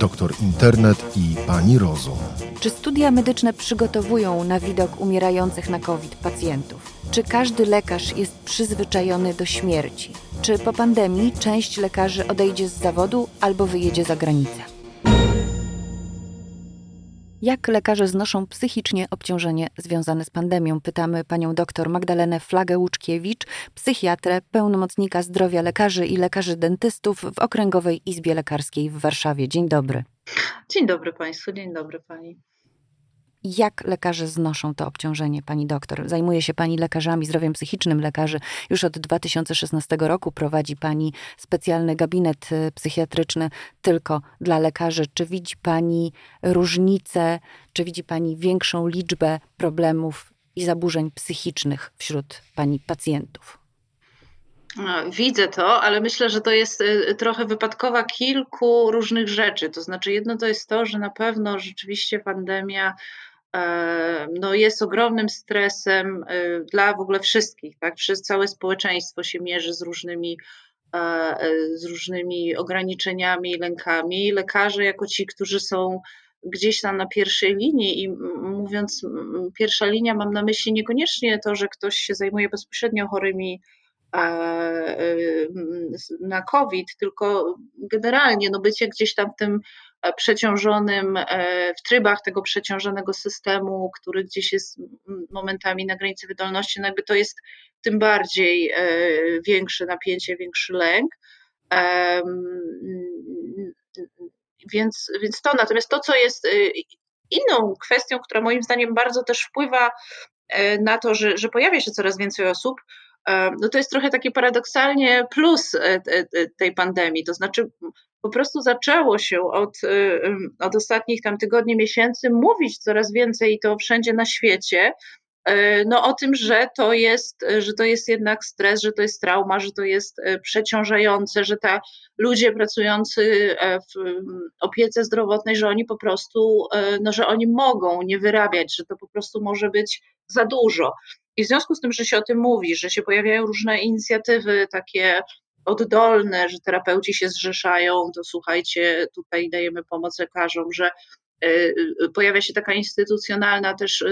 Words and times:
doktor 0.00 0.34
internet 0.42 1.04
i 1.16 1.36
pani 1.46 1.78
rozum. 1.78 2.18
Czy 2.60 2.70
studia 2.70 3.10
medyczne 3.10 3.52
przygotowują 3.52 4.44
na 4.44 4.60
widok 4.60 5.00
umierających 5.00 5.68
na 5.68 5.80
COVID 5.80 6.14
pacjentów? 6.14 6.94
Czy 7.10 7.22
każdy 7.22 7.66
lekarz 7.66 8.16
jest 8.16 8.38
przyzwyczajony 8.38 9.34
do 9.34 9.44
śmierci? 9.44 10.12
Czy 10.42 10.58
po 10.58 10.72
pandemii 10.72 11.32
część 11.32 11.76
lekarzy 11.76 12.26
odejdzie 12.26 12.68
z 12.68 12.72
zawodu 12.72 13.28
albo 13.40 13.66
wyjedzie 13.66 14.04
za 14.04 14.16
granicę? 14.16 14.79
Jak 17.42 17.68
lekarze 17.68 18.08
znoszą 18.08 18.46
psychicznie 18.46 19.06
obciążenie 19.10 19.68
związane 19.78 20.24
z 20.24 20.30
pandemią? 20.30 20.80
Pytamy 20.80 21.24
panią 21.24 21.54
dr 21.54 21.88
Magdalenę 21.88 22.40
Flagę-Łuczkiewicz, 22.40 23.46
psychiatrę, 23.74 24.40
pełnomocnika 24.50 25.22
zdrowia 25.22 25.62
lekarzy 25.62 26.06
i 26.06 26.16
lekarzy 26.16 26.56
dentystów 26.56 27.20
w 27.34 27.38
Okręgowej 27.38 28.02
Izbie 28.06 28.34
Lekarskiej 28.34 28.90
w 28.90 28.98
Warszawie. 28.98 29.48
Dzień 29.48 29.68
dobry. 29.68 30.04
Dzień 30.68 30.86
dobry 30.86 31.12
Państwu, 31.12 31.52
dzień 31.52 31.72
dobry 31.74 32.00
Pani. 32.00 32.49
Jak 33.44 33.84
lekarze 33.84 34.28
znoszą 34.28 34.74
to 34.74 34.86
obciążenie, 34.86 35.42
pani 35.42 35.66
doktor? 35.66 36.08
Zajmuje 36.08 36.42
się 36.42 36.54
pani 36.54 36.78
lekarzami, 36.78 37.26
zdrowiem 37.26 37.52
psychicznym 37.52 38.00
lekarzy. 38.00 38.40
Już 38.70 38.84
od 38.84 38.98
2016 38.98 39.96
roku 40.00 40.32
prowadzi 40.32 40.76
pani 40.76 41.12
specjalny 41.36 41.96
gabinet 41.96 42.52
y, 42.52 42.72
psychiatryczny 42.74 43.50
tylko 43.82 44.22
dla 44.40 44.58
lekarzy. 44.58 45.04
Czy 45.14 45.26
widzi 45.26 45.56
pani 45.62 46.12
różnicę, 46.42 47.38
czy 47.72 47.84
widzi 47.84 48.04
pani 48.04 48.36
większą 48.36 48.86
liczbę 48.86 49.40
problemów 49.56 50.32
i 50.56 50.64
zaburzeń 50.64 51.10
psychicznych 51.10 51.92
wśród 51.96 52.42
pani 52.54 52.80
pacjentów? 52.80 53.60
Widzę 55.10 55.48
to, 55.48 55.82
ale 55.82 56.00
myślę, 56.00 56.30
że 56.30 56.40
to 56.40 56.50
jest 56.50 56.80
y, 56.80 57.14
trochę 57.14 57.44
wypadkowa 57.44 58.04
kilku 58.04 58.90
różnych 58.90 59.28
rzeczy. 59.28 59.70
To 59.70 59.82
znaczy, 59.82 60.12
jedno 60.12 60.36
to 60.36 60.46
jest 60.46 60.68
to, 60.68 60.86
że 60.86 60.98
na 60.98 61.10
pewno 61.10 61.58
rzeczywiście 61.58 62.18
pandemia 62.18 62.94
no 64.40 64.54
jest 64.54 64.82
ogromnym 64.82 65.28
stresem 65.28 66.24
y, 66.30 66.64
dla 66.72 66.94
w 66.94 67.00
ogóle 67.00 67.20
wszystkich, 67.20 67.78
tak? 67.78 67.94
Przez 67.94 68.22
całe 68.22 68.48
społeczeństwo 68.48 69.22
się 69.22 69.40
mierzy 69.40 69.74
z 69.74 69.82
różnymi, 69.82 70.38
z 71.74 71.84
różnymi 71.84 72.56
ograniczeniami, 72.56 73.58
lękami. 73.58 74.32
Lekarze, 74.32 74.84
jako 74.84 75.06
ci, 75.06 75.26
którzy 75.26 75.60
są 75.60 76.00
gdzieś 76.42 76.80
tam 76.80 76.96
na 76.96 77.06
pierwszej 77.06 77.56
linii 77.56 78.02
i 78.02 78.08
mówiąc 78.42 79.06
pierwsza 79.58 79.86
linia, 79.86 80.14
mam 80.14 80.32
na 80.32 80.42
myśli 80.42 80.72
niekoniecznie 80.72 81.38
to, 81.38 81.54
że 81.54 81.68
ktoś 81.68 81.96
się 81.96 82.14
zajmuje 82.14 82.48
bezpośrednio 82.48 83.08
chorymi 83.08 83.60
y, 84.16 85.48
na 86.20 86.42
COVID, 86.42 86.96
tylko 87.00 87.54
generalnie 87.78 88.50
no 88.50 88.60
bycie 88.60 88.88
gdzieś 88.88 89.14
tam 89.14 89.30
w 89.30 89.36
tym 89.38 89.60
przeciążonym, 90.16 91.16
e, 91.16 91.74
w 91.78 91.82
trybach 91.88 92.18
tego 92.24 92.42
przeciążonego 92.42 93.12
systemu, 93.12 93.90
który 94.00 94.24
gdzieś 94.24 94.52
jest 94.52 94.78
momentami 95.30 95.86
na 95.86 95.96
granicy 95.96 96.26
wydolności, 96.26 96.80
no 96.80 96.86
jakby 96.86 97.02
to 97.02 97.14
jest 97.14 97.38
tym 97.82 97.98
bardziej 97.98 98.70
e, 98.70 98.82
większe 99.46 99.86
napięcie, 99.86 100.36
większy 100.36 100.72
lęk. 100.72 101.12
Więc, 104.72 105.12
więc 105.22 105.42
to, 105.42 105.50
natomiast 105.58 105.88
to, 105.88 106.00
co 106.00 106.16
jest 106.16 106.46
e, 106.46 106.50
inną 107.30 107.74
kwestią, 107.82 108.18
która 108.18 108.40
moim 108.40 108.62
zdaniem 108.62 108.94
bardzo 108.94 109.22
też 109.22 109.40
wpływa 109.40 109.90
na 110.80 110.98
to, 110.98 111.14
że, 111.14 111.38
że 111.38 111.48
pojawia 111.48 111.80
się 111.80 111.90
coraz 111.90 112.18
więcej 112.18 112.46
osób, 112.46 112.80
no 113.60 113.68
to 113.72 113.78
jest 113.78 113.90
trochę 113.90 114.10
takie 114.10 114.30
paradoksalnie 114.30 115.26
plus 115.30 115.76
tej 116.58 116.74
pandemii. 116.74 117.24
To 117.24 117.34
znaczy, 117.34 117.70
po 118.22 118.28
prostu 118.30 118.60
zaczęło 118.60 119.18
się 119.18 119.40
od, 119.42 119.84
y, 119.84 120.20
od 120.58 120.76
ostatnich 120.76 121.22
tam 121.22 121.38
tygodni, 121.38 121.76
miesięcy 121.76 122.30
mówić 122.30 122.78
coraz 122.78 123.12
więcej 123.12 123.54
i 123.54 123.58
to 123.60 123.76
wszędzie 123.76 124.12
na 124.12 124.24
świecie, 124.24 124.92
y, 125.48 125.52
no 125.86 126.04
o 126.04 126.12
tym, 126.14 126.34
że 126.34 126.68
to 126.76 126.92
jest, 126.92 127.44
że 127.58 127.72
to 127.72 127.84
jest 127.84 128.08
jednak 128.08 128.44
stres, 128.44 128.82
że 128.82 128.92
to 128.92 129.02
jest 129.02 129.20
trauma, 129.20 129.60
że 129.60 129.70
to 129.72 129.82
jest 129.82 130.18
y, 130.18 130.40
przeciążające, 130.40 131.44
że 131.44 131.56
ta 131.56 131.80
ludzie 132.18 132.52
pracujący 132.52 133.56
e, 133.60 133.78
w 133.80 134.20
opiece 134.60 135.04
zdrowotnej, 135.04 135.56
że 135.56 135.68
oni 135.68 135.84
po 135.84 135.96
prostu, 135.96 136.66
no 137.00 137.12
że 137.12 137.26
oni 137.26 137.46
mogą 137.46 138.02
nie 138.02 138.18
wyrabiać, 138.18 138.76
że 138.76 138.84
to 138.84 138.96
po 138.96 139.08
prostu 139.08 139.40
może 139.42 139.70
być 139.70 140.02
za 140.28 140.44
dużo. 140.44 140.92
I 141.36 141.44
w 141.44 141.46
związku 141.48 141.74
z 141.74 141.80
tym, 141.80 141.92
że 141.92 142.04
się 142.04 142.18
o 142.18 142.22
tym 142.22 142.38
mówi, 142.38 142.76
że 142.76 142.90
się 142.90 143.02
pojawiają 143.02 143.46
różne 143.46 143.78
inicjatywy 143.78 144.66
takie 144.72 145.20
oddolne, 145.64 146.48
że 146.48 146.58
terapeuci 146.64 147.14
się 147.14 147.28
zrzeszają, 147.28 148.10
to 148.14 148.24
słuchajcie, 148.24 149.06
tutaj 149.14 149.50
dajemy 149.50 149.84
pomoc 149.84 150.18
lekarzom, 150.18 150.72
że 150.72 150.86
e, 150.86 151.46
e, 151.46 151.72
pojawia 152.14 152.40
się 152.40 152.52
taka 152.52 152.72
instytucjonalna, 152.72 153.74
też 153.74 154.04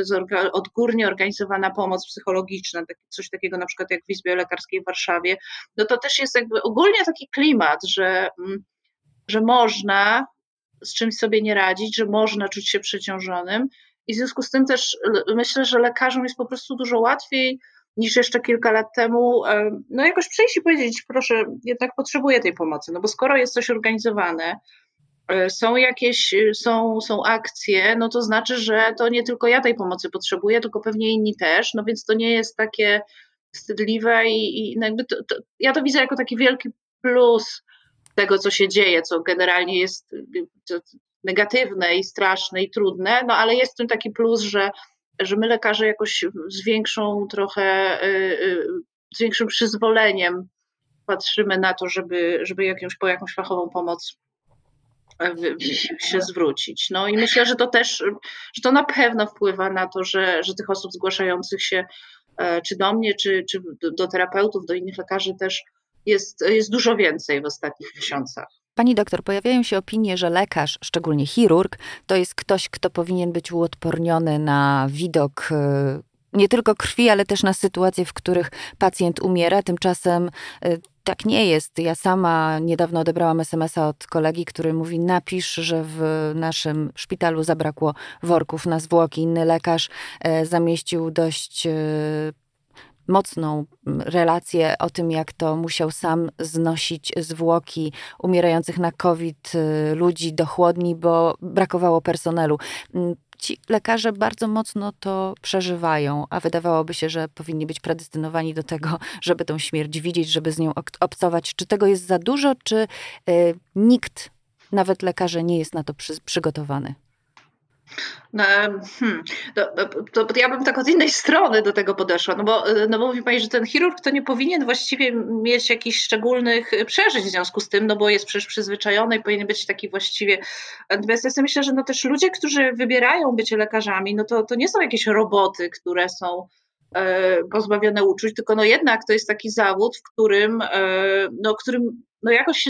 odgórnie 0.53 1.07
organizowana 1.07 1.71
pomoc 1.71 2.07
psychologiczna, 2.07 2.83
coś 3.09 3.31
takiego 3.31 3.59
na 3.59 3.67
przykład 3.67 3.91
jak 3.91 4.01
w 4.05 4.11
Izbie 4.11 4.37
Lekarskiej 4.37 4.81
w 4.81 4.85
Warszawie, 4.85 5.37
no 5.77 5.85
to 5.85 5.99
też 5.99 6.19
jest 6.19 6.35
jakby 6.35 6.63
ogólnie 6.63 7.05
taki 7.07 7.29
klimat, 7.29 7.81
że, 7.89 8.29
mm, 8.39 8.65
że 9.29 9.41
można 9.41 10.27
z 10.85 10.95
czymś 10.95 11.17
sobie 11.17 11.43
nie 11.43 11.55
radzić, 11.55 11.97
że 11.97 12.07
można 12.07 12.49
czuć 12.49 12.71
się 12.71 12.81
przeciążonym 12.81 13.69
i 14.07 14.15
w 14.15 14.17
związku 14.17 14.43
z 14.43 14.51
tym 14.51 14.67
też 14.67 14.97
myślę, 15.35 15.65
że 15.65 15.79
lekarzom 15.79 16.23
jest 16.23 16.37
po 16.37 16.47
prostu 16.47 16.77
dużo 16.77 17.01
łatwiej 17.01 17.61
niż 17.99 18.17
jeszcze 18.17 18.41
kilka 18.41 18.73
lat 18.73 18.87
temu, 18.97 19.45
e, 19.47 19.71
no 19.91 20.07
jakoś 20.07 20.29
przyjść 20.29 20.57
i 20.57 20.63
powiedzieć, 20.63 21.05
proszę, 21.09 21.45
jednak 21.65 21.91
potrzebuję 21.97 22.41
tej 22.41 22.55
pomocy, 22.55 22.93
no 22.93 23.01
bo 23.01 23.09
skoro 23.09 23.37
jest 23.37 23.55
coś 23.55 23.71
organizowane, 23.71 24.57
e, 25.29 25.51
są 25.51 25.77
jakieś, 25.77 26.35
są, 26.55 27.01
są 27.01 27.23
akcje, 27.23 27.97
no 27.97 28.09
to 28.09 28.23
znaczy, 28.23 28.59
że 28.59 28.95
to 28.99 29.09
nie 29.09 29.23
tylko 29.23 29.47
ja 29.47 29.61
tej 29.61 29.75
pomocy 29.75 30.11
potrzebuję, 30.11 30.61
tylko 30.61 30.81
pewnie 30.81 31.13
inni 31.13 31.37
też, 31.37 31.75
no 31.75 31.85
więc 31.85 32.05
to 32.05 32.15
nie 32.15 32.31
jest 32.31 32.57
takie 32.57 33.01
wstydliwe 33.55 34.27
i, 34.27 34.73
i 34.73 34.79
no 34.79 34.87
jakby 34.87 35.05
to, 35.05 35.17
to, 35.29 35.37
ja 35.61 35.73
to 35.73 35.83
widzę 35.83 35.99
jako 35.99 36.17
taki 36.17 36.37
wielki 36.37 36.69
plus 37.03 37.63
tego, 38.15 38.39
co 38.39 38.51
się 38.51 38.69
dzieje, 38.69 39.03
co 39.03 39.21
generalnie 39.21 39.81
jest 39.81 40.15
negatywne 41.25 41.97
i 41.97 42.05
straszne 42.05 42.63
i 42.63 42.71
trudne, 42.71 43.23
no 43.27 43.35
ale 43.35 43.55
jest 43.55 43.73
w 43.73 43.77
tym 43.77 43.87
taki 43.87 44.11
plus, 44.11 44.41
że 44.41 44.71
że 45.21 45.37
my 45.37 45.47
lekarze 45.47 45.87
jakoś 45.87 46.25
z 46.49 46.65
większą 46.65 47.27
trochę, 47.31 47.99
y, 48.03 48.07
y, 48.07 48.67
z 49.17 49.21
większym 49.21 49.47
przyzwoleniem 49.47 50.49
patrzymy 51.07 51.59
na 51.59 51.75
to, 51.75 51.89
żeby, 51.89 52.41
żeby 52.43 52.65
jakąś, 52.65 52.97
po 52.97 53.09
jakąś 53.09 53.35
fachową 53.35 53.69
pomoc 53.69 54.19
e, 55.23 55.35
się 56.01 56.21
zwrócić. 56.21 56.89
No 56.91 57.09
i 57.09 57.17
myślę, 57.17 57.47
że 57.47 57.55
to 57.55 57.67
też, 57.67 57.99
że 58.55 58.63
to 58.63 58.73
na 58.73 58.85
pewno 58.85 59.27
wpływa 59.27 59.71
na 59.71 59.87
to, 59.87 60.05
że, 60.05 60.43
że 60.43 60.55
tych 60.55 60.71
osób 60.71 60.93
zgłaszających 60.93 61.63
się 61.63 61.85
e, 62.37 62.63
czy 62.63 62.77
do 62.77 62.93
mnie, 62.95 63.15
czy, 63.15 63.45
czy 63.51 63.63
do 63.97 64.09
terapeutów, 64.09 64.67
do 64.67 64.75
innych 64.75 64.99
lekarzy 64.99 65.35
też 65.41 65.63
jest, 66.07 66.41
jest 66.49 66.71
dużo 66.71 66.97
więcej 66.97 67.43
w 67.43 67.45
ostatnich 67.45 67.97
miesiącach. 67.97 68.49
Pani 68.79 68.95
doktor, 68.95 69.23
pojawiają 69.23 69.63
się 69.63 69.79
opinie, 69.79 70.17
że 70.17 70.31
lekarz, 70.31 70.79
szczególnie 70.85 71.27
chirurg, 71.27 71.79
to 72.07 72.17
jest 72.17 72.35
ktoś, 72.35 72.69
kto 72.69 72.91
powinien 72.91 73.33
być 73.33 73.53
uodporniony 73.53 74.39
na 74.39 74.87
widok 74.91 75.49
y, 75.53 76.03
nie 76.33 76.49
tylko 76.49 76.75
krwi, 76.75 77.09
ale 77.09 77.25
też 77.25 77.43
na 77.43 77.53
sytuacje, 77.53 78.05
w 78.05 78.13
których 78.13 78.51
pacjent 78.79 79.21
umiera. 79.21 79.63
Tymczasem 79.63 80.31
y, 80.65 80.81
tak 81.05 81.25
nie 81.25 81.47
jest. 81.47 81.79
Ja 81.79 81.95
sama 81.95 82.59
niedawno 82.59 83.01
odebrałam 83.01 83.41
SMS-a 83.41 83.89
od 83.89 84.07
kolegi, 84.07 84.45
który 84.45 84.73
mówi: 84.73 84.99
Napisz, 84.99 85.55
że 85.55 85.85
w 85.85 86.33
naszym 86.35 86.93
szpitalu 86.95 87.43
zabrakło 87.43 87.95
worków 88.23 88.67
na 88.67 88.81
zwłoki. 88.81 89.21
Inny 89.23 89.45
lekarz 89.45 89.89
y, 90.43 90.47
zamieścił 90.47 91.11
dość 91.11 91.67
mocną 93.09 93.65
mm, 93.87 94.01
relację 94.01 94.75
o 94.79 94.91
tym, 94.91 95.11
jak 95.11 95.33
to 95.33 95.57
musiał 95.57 95.91
sam 95.91 96.31
znosić 96.39 97.13
zwłoki 97.17 97.93
umierających 98.19 98.79
na 98.79 98.93
COVID 98.93 99.53
y, 99.55 99.95
ludzi 99.95 100.33
do 100.33 100.47
chłodni, 100.47 100.97
bo 100.97 101.37
brakowało 101.43 102.01
personelu. 102.01 102.59
Mm, 102.95 103.15
ci 103.39 103.59
lekarze 103.69 104.13
bardzo 104.13 104.49
mocno 104.49 104.93
to 105.01 105.35
przeżywają, 105.43 106.25
a 106.31 106.41
wydawałoby 106.41 106.95
się, 106.95 107.09
że 107.09 107.29
powinni 107.29 107.67
być 107.67 107.81
predestynowani 107.81 108.55
do 108.55 108.63
tego, 108.63 108.99
żeby 109.23 109.45
tą 109.45 109.59
śmierć 109.59 110.01
widzieć, 110.01 110.29
żeby 110.29 110.53
z 110.53 110.59
nią 110.59 110.73
obcować. 111.01 111.55
Czy 111.55 111.67
tego 111.67 111.87
jest 111.87 112.07
za 112.07 112.19
dużo, 112.19 112.55
czy 112.65 112.87
y, 113.29 113.55
nikt, 113.75 114.31
nawet 114.73 115.03
lekarze, 115.03 115.43
nie 115.43 115.59
jest 115.59 115.75
na 115.75 115.85
to 115.85 115.95
przy, 115.95 116.21
przygotowany? 116.21 116.95
No, 118.33 118.45
hmm, 118.99 119.23
to, 120.13 120.25
to, 120.25 120.41
ja 120.41 120.49
bym 120.49 120.65
tak 120.65 120.79
od 120.79 120.89
innej 120.89 121.11
strony 121.11 121.63
do 121.63 121.73
tego 121.73 121.95
podeszła, 121.95 122.35
no 122.35 122.45
bo, 122.45 122.65
no 122.89 122.99
bo 122.99 123.07
mówi 123.07 123.23
Pani, 123.23 123.41
że 123.41 123.49
ten 123.49 123.67
chirurg 123.67 124.01
to 124.01 124.11
nie 124.11 124.23
powinien 124.23 124.65
właściwie 124.65 125.13
mieć 125.43 125.71
jakichś 125.71 126.03
szczególnych 126.03 126.71
przeżyć 126.87 127.25
w 127.25 127.29
związku 127.29 127.61
z 127.61 127.69
tym, 127.69 127.87
no 127.87 127.97
bo 127.97 128.09
jest 128.09 128.27
przecież 128.27 128.47
przyzwyczajony 128.47 129.17
i 129.17 129.23
powinien 129.23 129.47
być 129.47 129.67
taki 129.67 129.89
właściwie. 129.89 130.39
Natomiast 130.91 131.25
ja 131.25 131.31
sobie 131.31 131.43
myślę, 131.43 131.63
że 131.63 131.73
no 131.73 131.85
też 131.85 132.05
ludzie, 132.05 132.31
którzy 132.31 132.73
wybierają 132.73 133.33
bycie 133.33 133.57
lekarzami, 133.57 134.15
no 134.15 134.25
to, 134.25 134.43
to 134.43 134.55
nie 134.55 134.69
są 134.69 134.81
jakieś 134.81 135.07
roboty, 135.07 135.71
które 135.71 136.09
są 136.09 136.47
e, 136.95 137.45
pozbawione 137.45 138.05
uczuć, 138.05 138.35
tylko 138.35 138.55
no 138.55 138.65
jednak 138.65 139.01
to 139.07 139.13
jest 139.13 139.29
taki 139.29 139.51
zawód, 139.51 139.97
w 139.97 140.13
którym, 140.13 140.63
e, 140.63 141.29
no, 141.43 141.55
którym 141.55 142.03
no 142.23 142.31
jakoś 142.31 142.65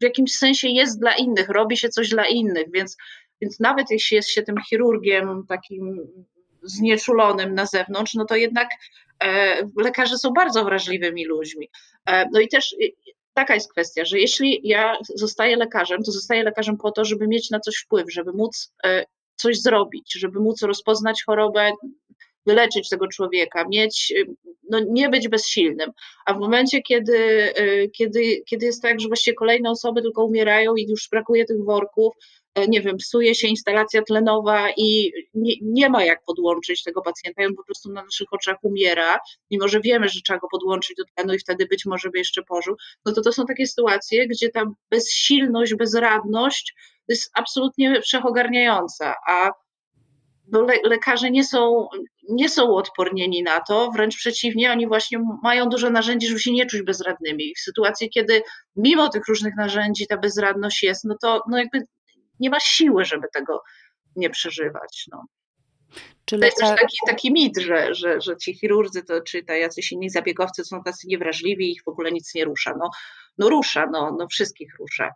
w 0.00 0.04
jakimś 0.04 0.32
sensie 0.32 0.68
jest 0.68 1.00
dla 1.00 1.14
innych, 1.14 1.48
robi 1.48 1.76
się 1.76 1.88
coś 1.88 2.08
dla 2.08 2.26
innych, 2.26 2.66
więc, 2.72 2.96
więc 3.40 3.60
nawet 3.60 3.90
jeśli 3.90 4.14
jest 4.16 4.30
się 4.30 4.42
tym 4.42 4.56
chirurgiem 4.68 5.46
takim 5.48 6.08
znieczulonym 6.64 7.54
na 7.54 7.66
zewnątrz, 7.66 8.14
no 8.14 8.24
to 8.24 8.36
jednak 8.36 8.68
e, 9.24 9.56
lekarze 9.76 10.18
są 10.18 10.30
bardzo 10.30 10.64
wrażliwymi 10.64 11.26
ludźmi. 11.26 11.68
E, 12.06 12.28
no 12.32 12.40
i 12.40 12.48
też 12.48 12.76
taka 13.34 13.54
jest 13.54 13.72
kwestia, 13.72 14.04
że 14.04 14.18
jeśli 14.18 14.60
ja 14.64 14.96
zostaję 15.14 15.56
lekarzem, 15.56 16.02
to 16.02 16.12
zostaję 16.12 16.42
lekarzem 16.42 16.76
po 16.76 16.92
to, 16.92 17.04
żeby 17.04 17.28
mieć 17.28 17.50
na 17.50 17.60
coś 17.60 17.76
wpływ, 17.76 18.12
żeby 18.12 18.32
móc 18.32 18.72
e, 18.84 19.04
coś 19.36 19.60
zrobić, 19.60 20.14
żeby 20.18 20.40
móc 20.40 20.62
rozpoznać 20.62 21.22
chorobę, 21.26 21.72
wyleczyć 22.46 22.88
tego 22.88 23.08
człowieka, 23.08 23.64
mieć, 23.68 24.14
no 24.70 24.80
nie 24.88 25.08
być 25.08 25.28
bezsilnym. 25.28 25.90
A 26.26 26.34
w 26.34 26.38
momencie, 26.38 26.82
kiedy, 26.82 27.52
kiedy, 27.98 28.42
kiedy 28.46 28.66
jest 28.66 28.82
tak, 28.82 29.00
że 29.00 29.08
właściwie 29.08 29.34
kolejne 29.34 29.70
osoby 29.70 30.02
tylko 30.02 30.24
umierają 30.24 30.74
i 30.74 30.86
już 30.88 31.08
brakuje 31.10 31.44
tych 31.44 31.64
worków, 31.64 32.14
nie 32.68 32.80
wiem, 32.80 32.96
psuje 32.96 33.34
się 33.34 33.48
instalacja 33.48 34.02
tlenowa 34.02 34.70
i 34.76 35.12
nie, 35.34 35.54
nie, 35.62 35.88
ma 35.88 36.04
jak 36.04 36.24
podłączyć 36.24 36.82
tego 36.82 37.02
pacjenta, 37.02 37.42
on 37.42 37.54
po 37.54 37.64
prostu 37.64 37.92
na 37.92 38.04
naszych 38.04 38.32
oczach 38.32 38.56
umiera, 38.62 39.18
mimo 39.50 39.68
że 39.68 39.80
wiemy, 39.80 40.08
że 40.08 40.20
trzeba 40.20 40.38
go 40.38 40.48
podłączyć 40.50 40.96
do 40.96 41.04
tlenu 41.04 41.34
i 41.34 41.38
wtedy 41.38 41.66
być 41.66 41.86
może 41.86 42.10
by 42.10 42.18
jeszcze 42.18 42.42
pożył, 42.42 42.76
no 43.06 43.12
to 43.12 43.22
to 43.22 43.32
są 43.32 43.46
takie 43.46 43.66
sytuacje, 43.66 44.28
gdzie 44.28 44.48
ta 44.48 44.64
bezsilność, 44.90 45.74
bezradność 45.74 46.74
jest 47.08 47.30
absolutnie 47.34 48.00
wszechogarniająca, 48.02 49.14
a 49.28 49.50
no 50.52 50.60
le 50.62 50.74
lekarze 50.84 51.30
nie 51.30 51.44
są, 51.44 51.88
nie 52.28 52.48
są 52.48 52.74
odpornieni 52.74 53.42
na 53.42 53.60
to, 53.60 53.90
wręcz 53.90 54.16
przeciwnie, 54.16 54.72
oni 54.72 54.86
właśnie 54.86 55.18
mają 55.42 55.68
dużo 55.68 55.90
narzędzi, 55.90 56.26
żeby 56.26 56.40
się 56.40 56.52
nie 56.52 56.66
czuć 56.66 56.82
bezradnymi. 56.82 57.54
W 57.54 57.60
sytuacji, 57.60 58.10
kiedy 58.10 58.42
mimo 58.76 59.08
tych 59.08 59.22
różnych 59.28 59.56
narzędzi 59.56 60.06
ta 60.06 60.16
bezradność 60.16 60.82
jest, 60.82 61.04
no 61.04 61.16
to 61.22 61.42
no 61.48 61.58
jakby 61.58 61.82
nie 62.40 62.50
ma 62.50 62.60
siły, 62.60 63.04
żeby 63.04 63.26
tego 63.34 63.62
nie 64.16 64.30
przeżywać. 64.30 65.06
No. 65.12 65.24
Czyli 66.24 66.40
to 66.40 66.46
jest 66.46 66.58
też 66.58 66.68
taki, 66.68 66.96
taki 67.06 67.32
mit, 67.32 67.58
że, 67.58 67.94
że, 67.94 68.20
że 68.20 68.36
ci 68.36 68.54
chirurdzy 68.54 69.02
to, 69.02 69.20
czy 69.20 69.42
ta 69.42 69.56
jacyś 69.56 69.92
inni 69.92 70.10
zabiegowcy 70.10 70.64
są 70.64 70.82
tacy 70.82 71.06
niewrażliwi 71.08 71.68
i 71.68 71.72
ich 71.72 71.82
w 71.84 71.88
ogóle 71.88 72.12
nic 72.12 72.34
nie 72.34 72.44
rusza. 72.44 72.74
No, 72.78 72.90
no 73.38 73.48
rusza, 73.48 73.86
no, 73.92 74.16
no 74.18 74.26
wszystkich 74.28 74.78
rusza. 74.78 75.10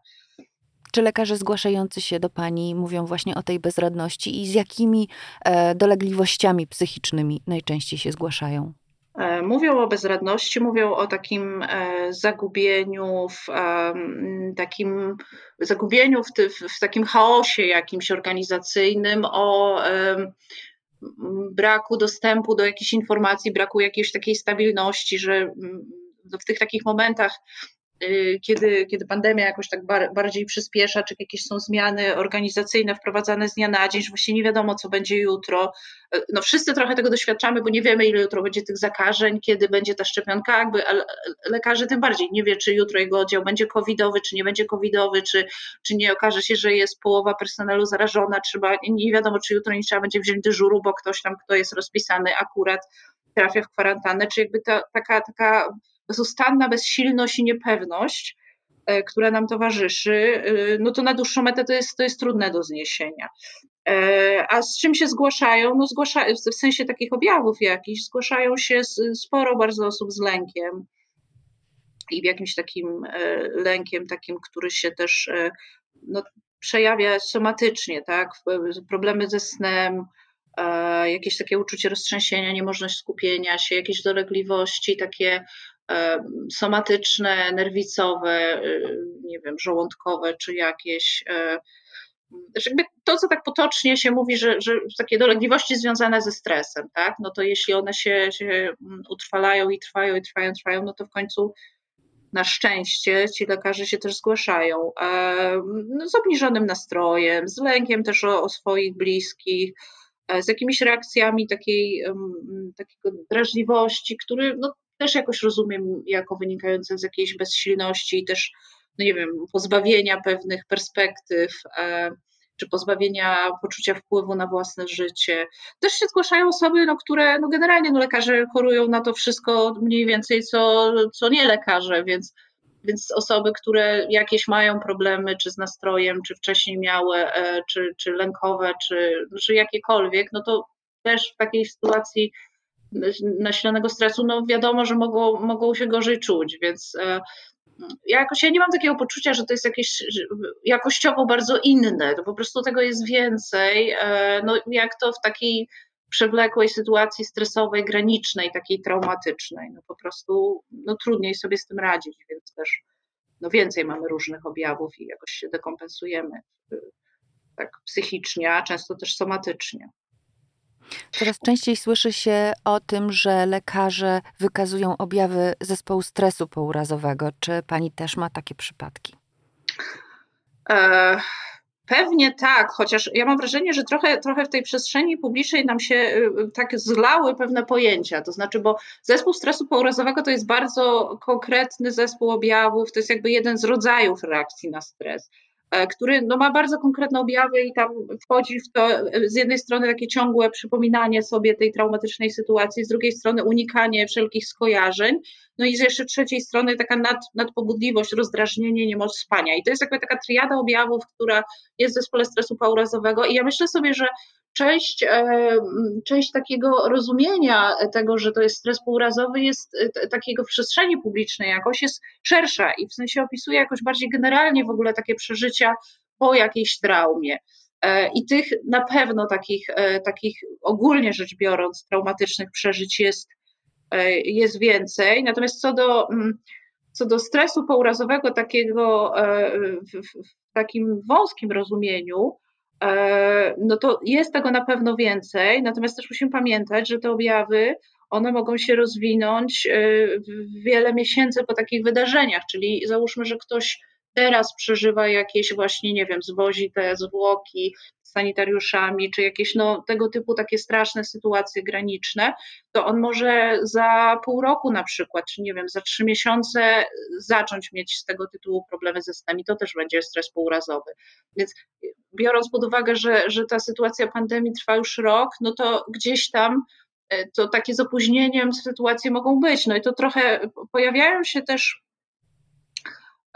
Czy 0.93 1.03
lekarze 1.03 1.37
zgłaszający 1.37 2.01
się 2.01 2.21
do 2.21 2.31
Pani 2.31 2.75
mówią 2.75 3.07
właśnie 3.07 3.35
o 3.35 3.43
tej 3.43 3.61
bezradności 3.61 4.43
i 4.43 4.47
z 4.47 4.55
jakimi 4.55 5.09
e, 5.45 5.75
dolegliwościami 5.75 6.67
psychicznymi 6.67 7.43
najczęściej 7.47 7.99
się 7.99 8.13
zgłaszają? 8.13 8.73
E, 9.19 9.43
mówią 9.43 9.79
o 9.79 9.87
bezradności, 9.89 10.61
mówią 10.61 10.93
o 10.93 11.07
takim 11.07 11.63
e, 11.63 12.13
zagubieniu, 12.13 13.27
w 13.29 13.47
takim 14.57 15.17
zagubieniu 15.61 16.23
w, 16.23 16.29
w 16.77 16.81
takim 16.81 17.05
chaosie 17.05 17.63
jakimś 17.63 18.11
organizacyjnym, 18.11 19.25
o 19.25 19.81
braku 21.51 21.97
dostępu 21.97 22.55
do 22.55 22.67
jakichś 22.67 22.93
informacji, 22.93 23.53
braku 23.53 23.81
jakiejś 23.81 24.13
takiej 24.13 24.35
stabilności, 24.35 25.19
że 25.19 25.53
w 26.41 26.45
tych 26.45 26.59
takich 26.59 26.85
momentach 26.85 27.33
kiedy, 28.43 28.87
kiedy 28.87 29.07
pandemia 29.07 29.45
jakoś 29.45 29.69
tak 29.69 29.87
bar, 29.87 30.11
bardziej 30.15 30.45
przyspiesza, 30.45 31.03
czy 31.03 31.15
jakieś 31.19 31.45
są 31.45 31.61
zmiany 31.61 32.17
organizacyjne 32.17 32.95
wprowadzane 32.95 33.49
z 33.49 33.55
dnia 33.55 33.69
na 33.69 33.89
dzień, 33.89 34.03
że 34.03 34.09
właśnie 34.09 34.35
nie 34.35 34.43
wiadomo, 34.43 34.75
co 34.75 34.89
będzie 34.89 35.17
jutro. 35.17 35.73
Y, 36.17 36.21
no 36.33 36.43
wszyscy 36.43 36.75
trochę 36.75 36.95
tego 36.95 37.11
doświadczamy, 37.11 37.63
bo 37.63 37.69
nie 37.69 37.83
wiemy, 37.83 38.07
ile 38.07 38.21
jutro 38.21 38.43
będzie 38.43 38.63
tych 38.63 38.79
zakażeń, 38.79 39.41
kiedy 39.41 39.69
będzie 39.69 39.95
ta 39.95 40.05
szczepionka, 40.05 40.59
jakby 40.59 40.83
lekarze 41.51 41.87
tym 41.87 42.01
bardziej 42.01 42.29
nie 42.33 42.45
wie, 42.45 42.57
czy 42.57 42.75
jutro 42.75 43.01
jego 43.01 43.19
oddział 43.19 43.45
będzie 43.45 43.67
covidowy, 43.67 44.21
czy 44.21 44.37
nie 44.37 44.45
będzie 44.45 44.65
covidowy, 44.65 45.23
czy, 45.23 45.47
czy 45.83 45.97
nie 45.97 46.13
okaże 46.13 46.43
się, 46.43 46.57
że 46.57 46.73
jest 46.73 47.01
połowa 47.01 47.35
personelu 47.35 47.87
zarażona, 47.87 48.41
trzeba, 48.41 48.77
nie 48.89 49.13
wiadomo, 49.13 49.39
czy 49.47 49.55
jutro 49.55 49.75
nie 49.75 49.83
trzeba 49.83 50.01
będzie 50.01 50.21
wziąć 50.21 50.41
dyżuru, 50.43 50.81
bo 50.85 50.95
ktoś 50.95 51.23
tam, 51.23 51.37
kto 51.45 51.55
jest 51.55 51.73
rozpisany 51.73 52.37
akurat 52.37 52.81
trafia 53.35 53.63
w 53.63 53.69
kwarantannę, 53.69 54.27
czy 54.27 54.41
jakby 54.41 54.61
ta, 54.61 54.83
taka, 54.93 55.21
taka 55.21 55.69
bezustanna 56.09 56.69
bezsilność 56.69 57.39
i 57.39 57.45
niepewność, 57.45 58.37
e, 58.87 59.03
która 59.03 59.31
nam 59.31 59.47
towarzyszy, 59.47 60.43
e, 60.45 60.79
no 60.81 60.91
to 60.91 61.03
na 61.03 61.15
dłuższą 61.15 61.43
metę 61.43 61.65
to 61.65 61.73
jest, 61.73 61.97
to 61.97 62.03
jest 62.03 62.21
trudne 62.21 62.51
do 62.51 62.63
zniesienia. 62.63 63.29
E, 63.89 64.47
a 64.51 64.63
z 64.63 64.79
czym 64.79 64.95
się 64.95 65.07
zgłaszają? 65.09 65.75
No 65.75 65.87
zgłaszają, 65.87 66.35
w 66.35 66.55
sensie 66.55 66.85
takich 66.85 67.13
objawów 67.13 67.57
jakichś, 67.61 68.03
zgłaszają 68.03 68.57
się 68.57 68.81
sporo 69.15 69.57
bardzo 69.57 69.87
osób 69.87 70.13
z 70.13 70.21
lękiem 70.21 70.87
i 72.11 72.27
jakimś 72.27 72.55
takim 72.55 73.03
lękiem, 73.55 74.07
takim, 74.07 74.37
który 74.51 74.71
się 74.71 74.91
też 74.91 75.31
no, 76.09 76.23
przejawia 76.59 77.21
somatycznie, 77.21 78.03
tak? 78.03 78.31
Problemy 78.89 79.29
ze 79.29 79.41
snem, 79.41 80.05
jakieś 81.05 81.37
takie 81.37 81.59
uczucie 81.59 81.89
roztrzęsienia, 81.89 82.53
niemożność 82.53 82.97
skupienia 82.97 83.59
się, 83.59 83.75
jakieś 83.75 84.03
dolegliwości 84.03 84.97
takie 84.97 85.45
somatyczne, 86.53 87.53
nerwicowe, 87.53 88.63
nie 89.25 89.41
wiem, 89.41 89.57
żołądkowe 89.59 90.35
czy 90.35 90.55
jakieś. 90.55 91.25
E, 91.29 91.59
to, 93.05 93.17
co 93.17 93.29
tak 93.29 93.43
potocznie 93.43 93.97
się 93.97 94.11
mówi, 94.11 94.37
że, 94.37 94.61
że 94.61 94.73
takie 94.99 95.19
dolegliwości 95.19 95.77
związane 95.77 96.23
ze 96.23 96.33
stresem, 96.33 96.89
tak? 96.95 97.15
No 97.21 97.31
to 97.31 97.43
jeśli 97.43 97.75
one 97.75 97.95
się, 97.95 98.29
się 98.33 98.47
mm, 98.47 99.03
utrwalają 99.11 99.71
i 99.71 99.79
trwają 99.79 100.15
i 100.17 100.23
trwają, 100.23 100.53
trwają, 100.53 100.83
no 100.83 100.93
to 100.93 101.07
w 101.07 101.11
końcu 101.11 101.55
na 102.33 102.45
szczęście 102.45 103.29
ci 103.29 103.47
lekarze 103.47 103.87
się 103.87 103.99
też 103.99 104.17
zgłaszają 104.17 104.93
no, 105.89 106.09
z 106.09 106.15
obniżonym 106.15 106.67
nastrojem, 106.67 107.49
z 107.49 107.59
lękiem 107.59 108.03
też 108.03 108.25
o, 108.25 108.43
o 108.43 108.49
swoich 108.49 108.97
bliskich, 108.97 109.73
e, 110.29 110.43
z 110.43 110.49
jakimiś 110.49 110.81
reakcjami 110.81 111.47
takiej, 111.47 112.05
takiego 112.77 113.17
drażliwości, 113.31 114.17
który 114.17 114.57
no, 114.59 114.75
też 114.99 115.15
jakoś 115.15 115.43
rozumiem 115.43 116.03
jako 116.07 116.37
wynikające 116.37 116.99
z 116.99 117.03
jakiejś 117.03 117.37
bezsilności 117.37 118.19
i 118.19 118.25
też, 118.25 118.53
no 118.99 119.05
nie 119.05 119.15
wiem, 119.15 119.29
pozbawienia 119.53 120.21
pewnych 120.21 120.63
perspektyw, 120.69 121.53
e, 121.79 122.11
czy 122.57 122.69
pozbawienia 122.69 123.51
poczucia 123.63 123.95
wpływu 123.95 124.35
na 124.35 124.47
własne 124.47 124.89
życie. 124.89 125.47
Też 125.81 125.93
się 125.93 126.07
zgłaszają 126.07 126.49
osoby, 126.49 126.87
no, 126.87 126.97
które 126.97 127.39
no 127.39 127.49
generalnie 127.49 127.93
no, 127.93 127.99
lekarze 127.99 128.45
chorują 128.53 128.89
na 128.89 129.01
to 129.01 129.13
wszystko 129.13 129.75
mniej 129.83 130.07
więcej, 130.07 130.43
co, 130.43 130.93
co 131.15 131.29
nie 131.29 131.45
lekarze, 131.45 132.05
więc, 132.05 132.35
więc 132.85 133.13
osoby, 133.17 133.53
które 133.53 134.07
jakieś 134.11 134.49
mają 134.49 134.81
problemy, 134.81 135.37
czy 135.37 135.51
z 135.51 135.59
nastrojem, 135.59 136.23
czy 136.27 136.35
wcześniej 136.35 136.79
miały, 136.79 137.17
e, 137.17 137.63
czy, 137.69 137.95
czy 137.97 138.13
lękowe, 138.13 138.73
czy, 138.89 139.27
czy 139.43 139.55
jakiekolwiek, 139.55 140.29
no 140.33 140.43
to 140.43 140.65
też 141.03 141.33
w 141.35 141.37
takiej 141.37 141.65
sytuacji 141.65 142.33
nasilonego 143.41 143.89
stresu, 143.89 144.27
no 144.27 144.47
wiadomo, 144.47 144.85
że 144.85 144.95
mogą, 144.95 145.41
mogą 145.41 145.75
się 145.75 145.87
gorzej 145.87 146.21
czuć, 146.21 146.59
więc 146.63 146.97
e, 147.01 147.21
ja 148.07 148.21
jakoś 148.21 148.43
ja 148.43 148.51
nie 148.51 148.61
mam 148.61 148.71
takiego 148.71 148.97
poczucia, 148.97 149.35
że 149.35 149.45
to 149.45 149.55
jest 149.55 149.65
jakieś 149.65 150.05
jakościowo 150.65 151.27
bardzo 151.27 151.59
inne, 151.65 152.15
to 152.15 152.23
po 152.25 152.35
prostu 152.35 152.63
tego 152.63 152.81
jest 152.81 153.07
więcej, 153.07 153.95
e, 154.01 154.43
no 154.45 154.61
jak 154.67 154.99
to 155.01 155.13
w 155.13 155.21
takiej 155.21 155.69
przewlekłej 156.11 156.69
sytuacji 156.69 157.25
stresowej, 157.25 157.85
granicznej, 157.85 158.51
takiej 158.53 158.81
traumatycznej, 158.83 159.71
no 159.75 159.81
po 159.87 159.97
prostu 159.97 160.65
no 160.71 160.97
trudniej 160.97 161.35
sobie 161.35 161.57
z 161.57 161.67
tym 161.67 161.79
radzić, 161.79 162.19
więc 162.31 162.55
też 162.55 162.83
no 163.41 163.51
więcej 163.51 163.85
mamy 163.85 164.09
różnych 164.09 164.47
objawów 164.47 164.99
i 164.99 165.07
jakoś 165.07 165.31
się 165.31 165.49
dekompensujemy 165.49 166.41
tak 167.57 167.71
psychicznie, 167.85 168.53
a 168.53 168.63
często 168.63 168.95
też 168.95 169.17
somatycznie. 169.17 169.89
Coraz 171.11 171.39
częściej 171.39 171.77
słyszy 171.77 172.13
się 172.13 172.53
o 172.65 172.81
tym, 172.81 173.13
że 173.13 173.47
lekarze 173.47 174.21
wykazują 174.41 174.97
objawy 174.97 175.55
zespołu 175.61 176.03
stresu 176.03 176.49
pourazowego. 176.49 177.29
Czy 177.41 177.63
pani 177.67 177.93
też 177.93 178.17
ma 178.17 178.31
takie 178.31 178.55
przypadki? 178.55 179.15
E, 180.71 181.21
pewnie 181.89 182.35
tak, 182.35 182.71
chociaż 182.71 183.11
ja 183.15 183.25
mam 183.25 183.37
wrażenie, 183.39 183.73
że 183.73 183.85
trochę, 183.85 184.19
trochę 184.19 184.45
w 184.45 184.49
tej 184.49 184.63
przestrzeni 184.63 185.17
publicznej 185.17 185.67
nam 185.67 185.81
się 185.81 185.95
y, 185.95 186.41
y, 186.41 186.51
tak 186.55 186.81
zlały 186.81 187.37
pewne 187.37 187.65
pojęcia. 187.65 188.23
To 188.23 188.33
znaczy, 188.33 188.61
bo 188.61 188.79
zespół 189.03 189.33
stresu 189.33 189.67
pourazowego 189.67 190.23
to 190.23 190.31
jest 190.31 190.47
bardzo 190.47 191.17
konkretny 191.21 191.93
zespół 191.93 192.31
objawów, 192.31 192.93
to 192.93 192.99
jest 192.99 193.11
jakby 193.11 193.31
jeden 193.31 193.59
z 193.59 193.65
rodzajów 193.65 194.23
reakcji 194.23 194.71
na 194.71 194.81
stres. 194.81 195.31
E, 195.71 195.87
który 195.87 196.23
no, 196.23 196.37
ma 196.37 196.53
bardzo 196.53 196.79
konkretne 196.79 197.21
objawy 197.21 197.63
i 197.63 197.73
tam 197.73 197.89
wchodzi 198.25 198.61
w 198.61 198.73
to 198.73 198.89
e, 198.91 199.29
z 199.29 199.37
jednej 199.37 199.59
strony 199.59 199.87
takie 199.87 200.07
ciągłe 200.07 200.51
przypominanie 200.51 201.23
sobie 201.23 201.55
tej 201.55 201.73
traumatycznej 201.73 202.31
sytuacji, 202.31 202.85
z 202.85 202.89
drugiej 202.89 203.13
strony 203.13 203.45
unikanie 203.45 204.07
wszelkich 204.07 204.47
skojarzeń, 204.47 205.19
no 205.59 205.67
i 205.67 205.77
z 205.77 205.81
jeszcze 205.81 206.05
trzeciej 206.05 206.41
strony 206.41 206.77
taka 206.77 206.97
nad, 206.97 207.17
nadpobudliwość, 207.35 208.13
rozdrażnienie, 208.13 208.87
niemoc 208.87 209.19
spania. 209.19 209.57
I 209.57 209.63
to 209.63 209.71
jest 209.71 209.83
jakby 209.83 209.99
taka 209.99 210.19
triada 210.27 210.57
objawów, 210.57 211.03
która 211.15 211.43
jest 211.79 211.95
w 211.95 211.99
zespole 212.01 212.25
stresu 212.25 212.57
paurazowego 212.57 213.25
i 213.25 213.35
ja 213.35 213.45
myślę 213.45 213.69
sobie, 213.69 213.95
że, 213.95 214.07
część, 214.53 215.07
część 216.05 216.33
takiego 216.33 216.89
rozumienia 216.89 217.73
tego, 217.93 218.19
że 218.19 218.33
to 218.33 218.43
jest 218.43 218.57
stres 218.57 218.85
półrazowy, 218.85 219.41
jest 219.41 219.77
takiego 220.11 220.45
w 220.45 220.47
przestrzeni 220.47 220.99
publicznej 221.03 221.51
jakoś 221.51 221.83
jest 221.83 222.03
szersza 222.23 222.73
i 222.79 222.87
w 222.87 222.95
sensie 222.95 223.23
opisuje 223.23 223.59
jakoś 223.59 223.83
bardziej 223.83 224.09
generalnie 224.09 224.65
w 224.65 224.71
ogóle 224.71 224.93
takie 224.93 225.15
przeżycia 225.15 225.75
po 226.19 226.35
jakiejś 226.35 226.79
traumie. 226.79 227.37
I 228.15 228.27
tych 228.27 228.47
na 228.69 228.85
pewno 228.85 229.27
takich, 229.27 229.67
takich 230.05 230.41
ogólnie 230.63 231.13
rzecz 231.13 231.37
biorąc, 231.37 231.87
traumatycznych 231.91 232.51
przeżyć 232.51 233.01
jest, 233.01 233.29
jest 234.25 234.59
więcej. 234.59 235.25
Natomiast 235.25 235.61
co 235.61 235.73
do 235.73 236.09
co 236.99 237.07
do 237.07 237.19
stresu 237.19 237.67
pourazowego 237.67 238.31
takiego 238.31 239.13
e, 239.19 239.51
w, 239.81 240.53
takim 240.53 241.01
wąskim 241.09 241.53
rozumieniu, 241.53 242.33
e, 242.33 242.48
no 243.59 243.77
to 243.77 244.01
jest 244.05 244.33
tego 244.33 244.51
na 244.51 244.65
pewno 244.65 244.97
więcej, 244.97 245.63
natomiast 245.63 245.97
też 245.97 246.11
musimy 246.11 246.31
pamiętać, 246.31 246.89
że 246.89 246.99
te 246.99 247.11
objawy, 247.11 247.75
one 248.11 248.33
mogą 248.33 248.59
się 248.59 248.77
rozwinąć 248.77 249.67
e, 249.67 249.81
wiele 250.65 250.95
miesięcy 250.95 251.45
po 251.45 251.55
takich 251.55 251.85
wydarzeniach, 251.85 252.43
czyli 252.51 252.83
załóżmy, 252.87 253.25
że 253.25 253.37
ktoś 253.37 253.81
teraz 254.15 254.55
przeżywa 254.55 255.09
jakieś 255.09 255.55
właśnie, 255.55 255.93
nie 255.93 256.07
wiem, 256.07 256.23
zwozi 256.23 256.73
te 256.73 256.97
zwłoki 256.97 257.75
sanitariuszami, 258.03 259.11
czy 259.11 259.23
jakieś 259.23 259.55
no, 259.55 259.85
tego 259.87 260.09
typu 260.09 260.35
takie 260.35 260.59
straszne 260.59 261.05
sytuacje 261.05 261.63
graniczne, 261.63 262.33
to 262.73 262.87
on 262.87 263.01
może 263.01 263.59
za 263.63 264.21
pół 264.25 264.41
roku 264.41 264.73
na 264.73 264.85
przykład, 264.85 265.25
czy 265.25 265.43
nie 265.43 265.55
wiem, 265.55 265.69
za 265.69 265.81
trzy 265.81 266.05
miesiące 266.05 266.85
zacząć 267.19 267.73
mieć 267.73 267.97
z 267.97 268.05
tego 268.05 268.27
tytułu 268.33 268.65
problemy 268.69 269.03
ze 269.03 269.15
snem 269.15 269.39
i 269.39 269.45
to 269.45 269.57
też 269.57 269.73
będzie 269.77 270.03
stres 270.03 270.31
półrazowy. 270.33 270.93
Więc 271.37 271.55
biorąc 272.17 272.51
pod 272.51 272.65
uwagę, 272.65 272.97
że, 272.97 273.31
że 273.31 273.47
ta 273.47 273.59
sytuacja 273.59 274.07
pandemii 274.07 274.53
trwa 274.53 274.77
już 274.77 274.99
rok, 274.99 275.31
no 275.41 275.55
to 275.55 275.85
gdzieś 275.95 276.31
tam 276.31 276.63
e, 277.09 277.31
to 277.31 277.49
takie 277.49 277.75
z 277.75 277.81
opóźnieniem 277.81 278.53
sytuacje 278.53 279.11
mogą 279.11 279.41
być. 279.41 279.67
No 279.67 279.77
i 279.77 279.81
to 279.81 279.93
trochę 279.93 280.41
pojawiają 280.73 281.25
się 281.25 281.43
też 281.43 281.83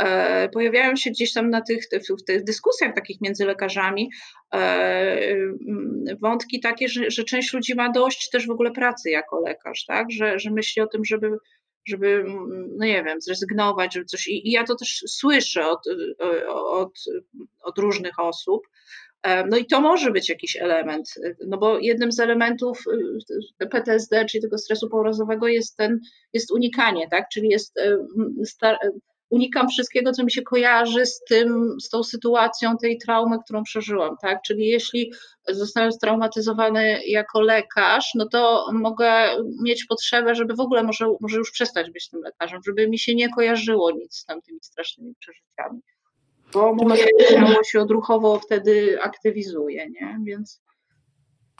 E, 0.03 0.49
pojawiają 0.49 0.97
się 0.97 1.11
gdzieś 1.11 1.33
tam 1.33 1.51
na 1.51 1.61
tych, 1.61 1.85
w 2.21 2.25
tych 2.25 2.45
dyskusjach 2.45 2.95
takich 2.95 3.21
między 3.21 3.45
lekarzami 3.45 4.11
e, 4.55 4.57
mm, 4.59 6.05
wątki 6.21 6.61
takie, 6.61 6.89
że, 6.89 7.11
że 7.11 7.25
część 7.25 7.53
ludzi 7.53 7.75
ma 7.75 7.91
dość 7.91 8.31
też 8.31 8.47
w 8.47 8.51
ogóle 8.51 8.71
pracy 8.71 9.11
jako 9.11 9.41
lekarz, 9.41 9.85
tak? 9.85 10.07
że, 10.11 10.39
że 10.39 10.51
myśli 10.51 10.83
o 10.83 10.87
tym, 10.87 11.05
żeby 11.05 11.37
żeby, 11.87 12.07
mm, 12.07 12.69
no 12.77 12.85
nie 12.85 13.05
wiem, 13.05 13.21
zrezygnować, 13.21 13.95
żeby 13.95 14.07
coś. 14.07 14.29
I 14.29 14.51
ja 14.51 14.65
to 14.65 14.75
też 14.75 15.05
słyszę 15.07 15.69
od, 15.69 15.81
od, 16.49 16.93
od 17.63 17.79
różnych 17.79 18.19
osób. 18.19 18.63
No 19.51 19.57
i 19.57 19.67
to 19.67 19.81
może 19.81 20.11
być 20.11 20.29
jakiś 20.29 20.57
element, 20.57 21.15
no 21.47 21.59
bo 21.59 21.79
jednym 21.79 22.13
z 22.13 22.21
elementów 22.21 22.85
PTSD, 23.71 24.25
czyli 24.25 24.43
tego 24.43 24.59
stresu 24.59 24.89
pourazowego 24.89 25.49
jest 25.49 25.77
ten, 25.77 26.01
jest 26.33 26.51
unikanie, 26.51 27.09
tak? 27.11 27.29
Czyli 27.33 27.49
jest 27.49 27.79
unikam 29.33 29.69
wszystkiego, 29.69 30.13
co 30.13 30.25
mi 30.25 30.33
się 30.33 30.43
kojarzy 30.43 31.07
z 31.07 31.21
tym, 31.29 31.77
z 31.81 31.89
tą 31.89 32.03
sytuacją 32.03 32.77
tej 32.77 32.99
traumy, 32.99 33.39
którą 33.45 33.63
przeżyłam, 33.63 34.17
tak? 34.23 34.43
Czyli 34.47 34.67
jeśli 34.67 35.13
zostałem 35.49 35.93
straumatyzowany 35.93 37.01
jako 37.07 37.41
lekarz, 37.41 38.11
no 38.15 38.29
to 38.29 38.67
mogę 38.73 39.37
mieć 39.63 39.85
potrzebę, 39.85 40.35
żeby 40.35 40.55
w 40.55 40.61
ogóle 40.61 40.83
może, 40.83 41.07
może 41.21 41.39
już 41.39 41.51
przestać 41.51 41.91
być 41.91 42.09
tym 42.09 42.21
lekarzem, 42.21 42.61
żeby 42.67 42.89
mi 42.89 42.99
się 42.99 43.15
nie 43.15 43.29
kojarzyło 43.29 43.91
nic 43.91 44.17
z 44.17 44.25
tamtymi 44.25 44.59
strasznymi 44.63 45.15
przeżyciami. 45.19 45.81
Bo 46.53 46.75
moje 46.75 47.07
ciało 47.31 47.65
się 47.65 47.81
odruchowo 47.81 48.39
wtedy 48.39 49.03
aktywizuje, 49.03 49.91
nie? 49.91 50.19
Więc... 50.25 50.61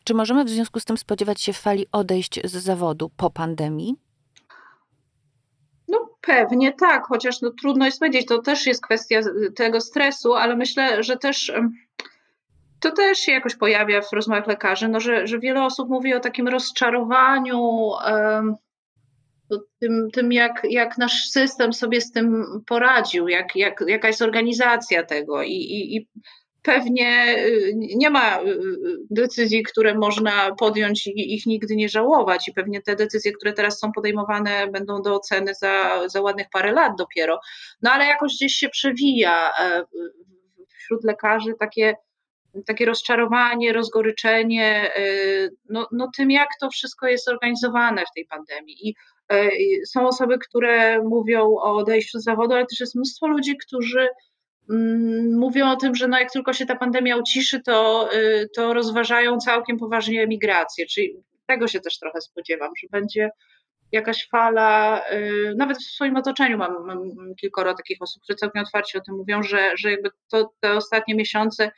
Czy 0.05 0.15
możemy 0.15 0.45
w 0.45 0.51
związku 0.51 0.81
z 0.81 0.85
tym 0.85 0.97
spodziewać 0.97 1.41
się 1.41 1.53
fali 1.53 1.87
odejść 1.93 2.41
z 2.45 2.53
zawodu 2.53 3.11
po 3.17 3.31
pandemii? 3.31 3.97
Pewnie 6.27 6.73
tak, 6.73 7.07
chociaż 7.07 7.41
no, 7.41 7.51
trudno 7.51 7.85
jest 7.85 7.99
powiedzieć, 7.99 8.27
to 8.27 8.43
też 8.43 8.67
jest 8.67 8.83
kwestia 8.83 9.21
tego 9.57 9.81
stresu, 9.81 10.35
ale 10.35 10.57
myślę, 10.57 11.03
że 11.03 11.17
też 11.17 11.53
to 12.81 12.91
też 12.91 13.19
się 13.19 13.33
jakoś 13.33 13.57
pojawia 13.57 14.03
w 14.03 14.13
rozmowach 14.13 14.47
lekarzy, 14.47 14.89
no, 14.89 15.01
że, 15.01 15.27
że 15.27 15.39
wiele 15.39 15.65
osób 15.65 15.89
mówi 15.89 16.15
o 16.15 16.21
takim 16.21 16.49
rozczarowaniu, 16.49 17.91
tym, 19.79 20.11
tym 20.13 20.33
jak, 20.33 20.63
jak 20.71 20.99
nasz 20.99 21.29
system 21.29 21.73
sobie 21.73 22.01
z 22.01 22.13
tym 22.13 22.45
poradził, 22.67 23.29
jak, 23.29 23.57
jak, 23.57 23.85
jaka 23.87 24.09
jest 24.09 24.23
organizacja 24.23 25.03
tego 25.03 25.43
i, 25.43 25.53
i, 25.53 25.97
i 25.97 26.09
pewnie 26.63 27.37
y, 27.39 27.73
nie 27.77 28.11
ma 28.11 28.43
y, 28.43 28.47
decyzji, 29.11 29.63
które 29.63 29.95
można 29.95 30.55
podjąć 30.55 31.07
i 31.07 31.35
ich 31.35 31.47
nigdy 31.47 31.77
nie 31.77 31.89
żałować. 31.89 32.49
I 32.49 32.53
pewnie 32.53 32.83
te 32.83 32.97
decyzje, 32.97 33.33
które 33.33 33.53
teraz 33.53 33.79
są 33.79 33.93
podejmowane, 33.93 34.67
będą 34.67 35.03
do 35.03 35.15
oceny 35.15 35.55
za, 35.55 36.03
za 36.09 36.21
ładnych 36.21 36.47
parę 36.53 36.73
lat 36.73 36.93
dopiero. 36.99 37.41
No 37.83 37.91
ale 37.91 38.05
jakoś 38.05 38.33
gdzieś 38.35 38.53
się 38.53 38.69
przewija 38.69 39.51
e, 39.61 39.85
wśród 40.79 41.05
lekarzy 41.05 41.55
takie, 41.61 41.97
takie 42.67 42.87
rozczarowanie, 42.87 43.73
rozgoryczenie 43.73 44.91
no, 45.69 45.89
no 45.93 46.11
tym, 46.17 46.31
jak 46.31 46.49
to 46.61 46.71
wszystko 46.71 47.07
jest 47.07 47.29
organizowane 47.29 48.03
w 48.03 48.15
tej 48.15 48.27
pandemii. 48.27 48.89
I 48.89 48.95
e, 49.29 49.51
są 49.87 50.07
osoby, 50.07 50.39
które 50.39 51.03
mówią 51.03 51.43
o 51.43 51.77
odejściu 51.77 52.19
z 52.19 52.25
zawodu, 52.25 52.55
ale 52.55 52.67
też 52.67 52.81
jest 52.81 52.95
mnóstwo 52.95 53.27
ludzi, 53.27 53.57
którzy 53.57 54.09
mówią 55.37 55.71
o 55.71 55.77
tym, 55.77 55.95
że 55.95 56.09
no 56.09 56.19
jak 56.19 56.33
tylko 56.33 56.53
się 56.53 56.67
ta 56.67 56.77
pandemia 56.77 57.17
uciszy, 57.17 57.63
to, 57.63 58.09
y, 58.15 58.49
to 58.57 58.75
rozważają 58.75 59.39
całkiem 59.39 59.79
poważnie 59.79 60.23
emigrację, 60.23 60.87
czyli 60.87 61.17
tego 61.47 61.69
się 61.69 61.81
też 61.81 61.99
trochę 61.99 62.21
spodziewam, 62.21 62.71
że 62.81 62.87
będzie 62.91 63.31
jakaś 63.93 64.29
fala, 64.29 65.03
y, 65.13 65.55
nawet 65.57 65.79
w 65.79 65.83
swoim 65.95 66.17
otoczeniu 66.17 66.59
mam, 66.59 66.87
mam 66.87 67.35
kilkoro 67.41 67.75
takich 67.75 67.99
osób, 68.01 68.23
które 68.23 68.37
całkiem 68.37 68.63
otwarcie 68.63 68.99
o 68.99 69.03
tym 69.03 69.17
mówią, 69.17 69.43
że, 69.43 69.73
że 69.77 69.91
jakby 69.91 70.11
to, 70.31 70.53
te 70.61 70.73
ostatnie 70.73 71.15
miesiące 71.15 71.71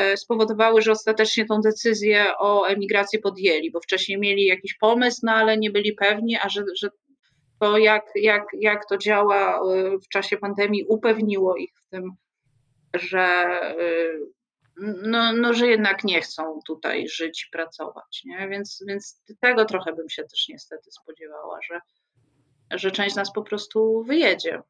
y, 0.00 0.16
spowodowały, 0.16 0.82
że 0.82 0.92
ostatecznie 0.92 1.46
tą 1.46 1.60
decyzję 1.60 2.26
o 2.38 2.64
emigracji 2.66 3.18
podjęli, 3.18 3.70
bo 3.70 3.80
wcześniej 3.80 4.18
mieli 4.18 4.46
jakiś 4.46 4.74
pomysł, 4.74 5.20
no 5.22 5.32
ale 5.32 5.58
nie 5.58 5.70
byli 5.70 5.92
pewni, 5.92 6.36
a 6.36 6.48
że, 6.48 6.64
że 6.76 6.88
to 7.60 7.78
jak, 7.78 8.04
jak, 8.14 8.44
jak 8.60 8.88
to 8.88 8.98
działa 8.98 9.60
w 10.04 10.08
czasie 10.08 10.36
pandemii 10.36 10.84
upewniło 10.88 11.56
ich 11.56 11.70
w 11.86 11.90
tym, 11.90 12.10
że, 12.94 13.46
y, 13.80 14.18
no, 15.02 15.32
no, 15.32 15.54
że 15.54 15.66
jednak 15.66 16.04
nie 16.04 16.20
chcą 16.20 16.60
tutaj 16.66 17.08
żyć 17.08 17.46
i 17.48 17.50
pracować. 17.52 18.22
Nie? 18.24 18.48
Więc, 18.48 18.84
więc 18.88 19.22
tego 19.40 19.64
trochę 19.64 19.92
bym 19.92 20.08
się 20.08 20.22
też 20.22 20.48
niestety 20.48 20.90
spodziewała, 20.90 21.58
że, 21.70 21.80
że 22.70 22.90
część 22.90 23.16
nas 23.16 23.32
po 23.32 23.42
prostu 23.42 24.04
wyjedzie. 24.06 24.62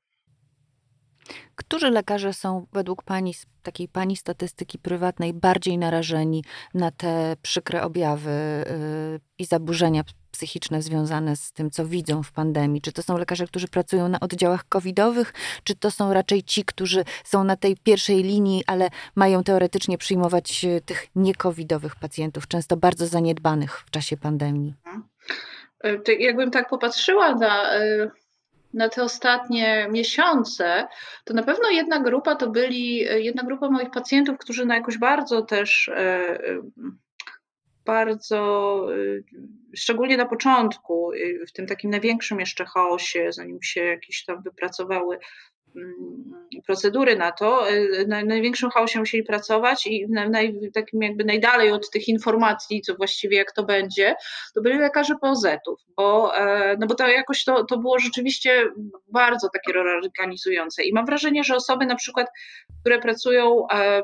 Którzy 1.55 1.91
lekarze 1.91 2.33
są 2.33 2.67
według 2.73 3.03
Pani, 3.03 3.35
takiej 3.63 3.89
Pani 3.89 4.17
statystyki 4.17 4.79
prywatnej, 4.79 5.35
bardziej 5.35 5.79
narażeni 5.79 6.45
na 6.75 6.91
te 6.91 7.37
przykre 7.43 7.83
objawy 7.83 8.65
yy, 9.11 9.21
i 9.39 9.45
zaburzenia 9.45 10.03
psychiczne 10.35 10.83
związane 10.83 11.37
z 11.37 11.53
tym, 11.53 11.71
co 11.71 11.87
widzą 11.87 12.23
w 12.23 12.33
pandemii? 12.33 12.81
Czy 12.81 12.93
to 12.93 13.03
są 13.03 13.19
lekarze, 13.19 13.47
którzy 13.47 13.69
pracują 13.69 14.09
na 14.09 14.21
oddziałach 14.21 14.69
covidowych, 14.69 15.33
czy 15.65 15.75
to 15.77 15.91
są 15.91 16.13
raczej 16.13 16.43
ci, 16.43 16.65
którzy 16.65 17.05
są 17.25 17.45
na 17.45 17.57
tej 17.57 17.77
pierwszej 17.77 18.23
linii, 18.23 18.65
ale 18.67 18.91
mają 19.15 19.43
teoretycznie 19.43 19.99
przyjmować 19.99 20.65
e, 20.65 20.81
tych 20.81 21.07
niekowidowych 21.17 21.97
pacjentów, 21.97 22.49
często 22.49 22.77
bardzo 22.77 23.07
zaniedbanych 23.07 23.79
w 23.79 23.91
czasie 23.91 24.17
pandemii? 24.17 24.75
E, 25.85 26.15
jakbym 26.19 26.51
tak 26.51 26.69
popatrzyła 26.69 27.35
na, 27.35 27.75
e, 27.75 28.11
na 28.75 28.89
te 28.89 29.03
ostatnie 29.03 29.89
miesiące, 29.91 30.87
to 31.25 31.35
na 31.35 31.43
pewno 31.43 31.71
jedna 31.71 32.01
grupa 32.01 32.35
to 32.35 32.51
byli, 32.51 32.97
jedna 32.99 33.43
grupa 33.43 33.71
moich 33.71 33.91
pacjentów, 33.91 34.39
którzy 34.39 34.67
na 34.67 34.75
jakoś 34.75 34.99
bardzo 34.99 35.43
też 35.43 35.91
bardzo, 37.85 38.87
y, 38.95 39.25
szczególnie 39.77 40.17
na 40.17 40.27
początku, 40.27 41.13
y, 41.13 41.45
w 41.49 41.53
tym 41.53 41.67
takim 41.67 41.91
największym 41.91 42.41
jeszcze 42.41 42.65
chaosie, 42.65 43.33
zanim 43.33 43.63
się 43.63 43.85
jakieś 43.85 44.25
tam 44.25 44.43
wypracowały 44.43 45.19
procedury 46.67 47.17
na 47.17 47.33
to. 47.33 47.71
Y, 47.71 48.07
na 48.09 48.25
największym 48.25 48.71
chaosie 48.71 48.99
musieli 48.99 49.25
pracować 49.25 49.87
i 49.87 50.07
takim 50.75 51.03
jakby 51.03 51.25
najdalej 51.25 51.73
od 51.73 51.91
tych 51.91 52.09
informacji, 52.09 52.81
co 52.81 52.95
właściwie 52.95 53.37
jak 53.37 53.53
to 53.53 53.63
będzie, 53.63 54.15
to 54.55 54.61
byli 54.61 54.79
lekarze 54.79 55.15
POZ-ów, 55.21 55.81
bo, 55.97 56.37
e, 56.37 56.77
no 56.81 56.87
bo 56.87 56.95
to 56.95 57.09
jakoś 57.09 57.45
to, 57.45 57.65
to 57.65 57.79
było 57.79 57.99
rzeczywiście 57.99 58.65
bardzo 59.09 59.49
takie 59.53 59.73
reorganizujące 59.73 60.85
i 60.85 60.93
mam 60.93 61.07
wrażenie, 61.07 61.45
że 61.45 61.57
osoby 61.57 61.87
na 61.87 61.97
przykład, 61.97 62.27
które 62.81 62.99
pracują, 62.99 63.67
e, 63.73 64.03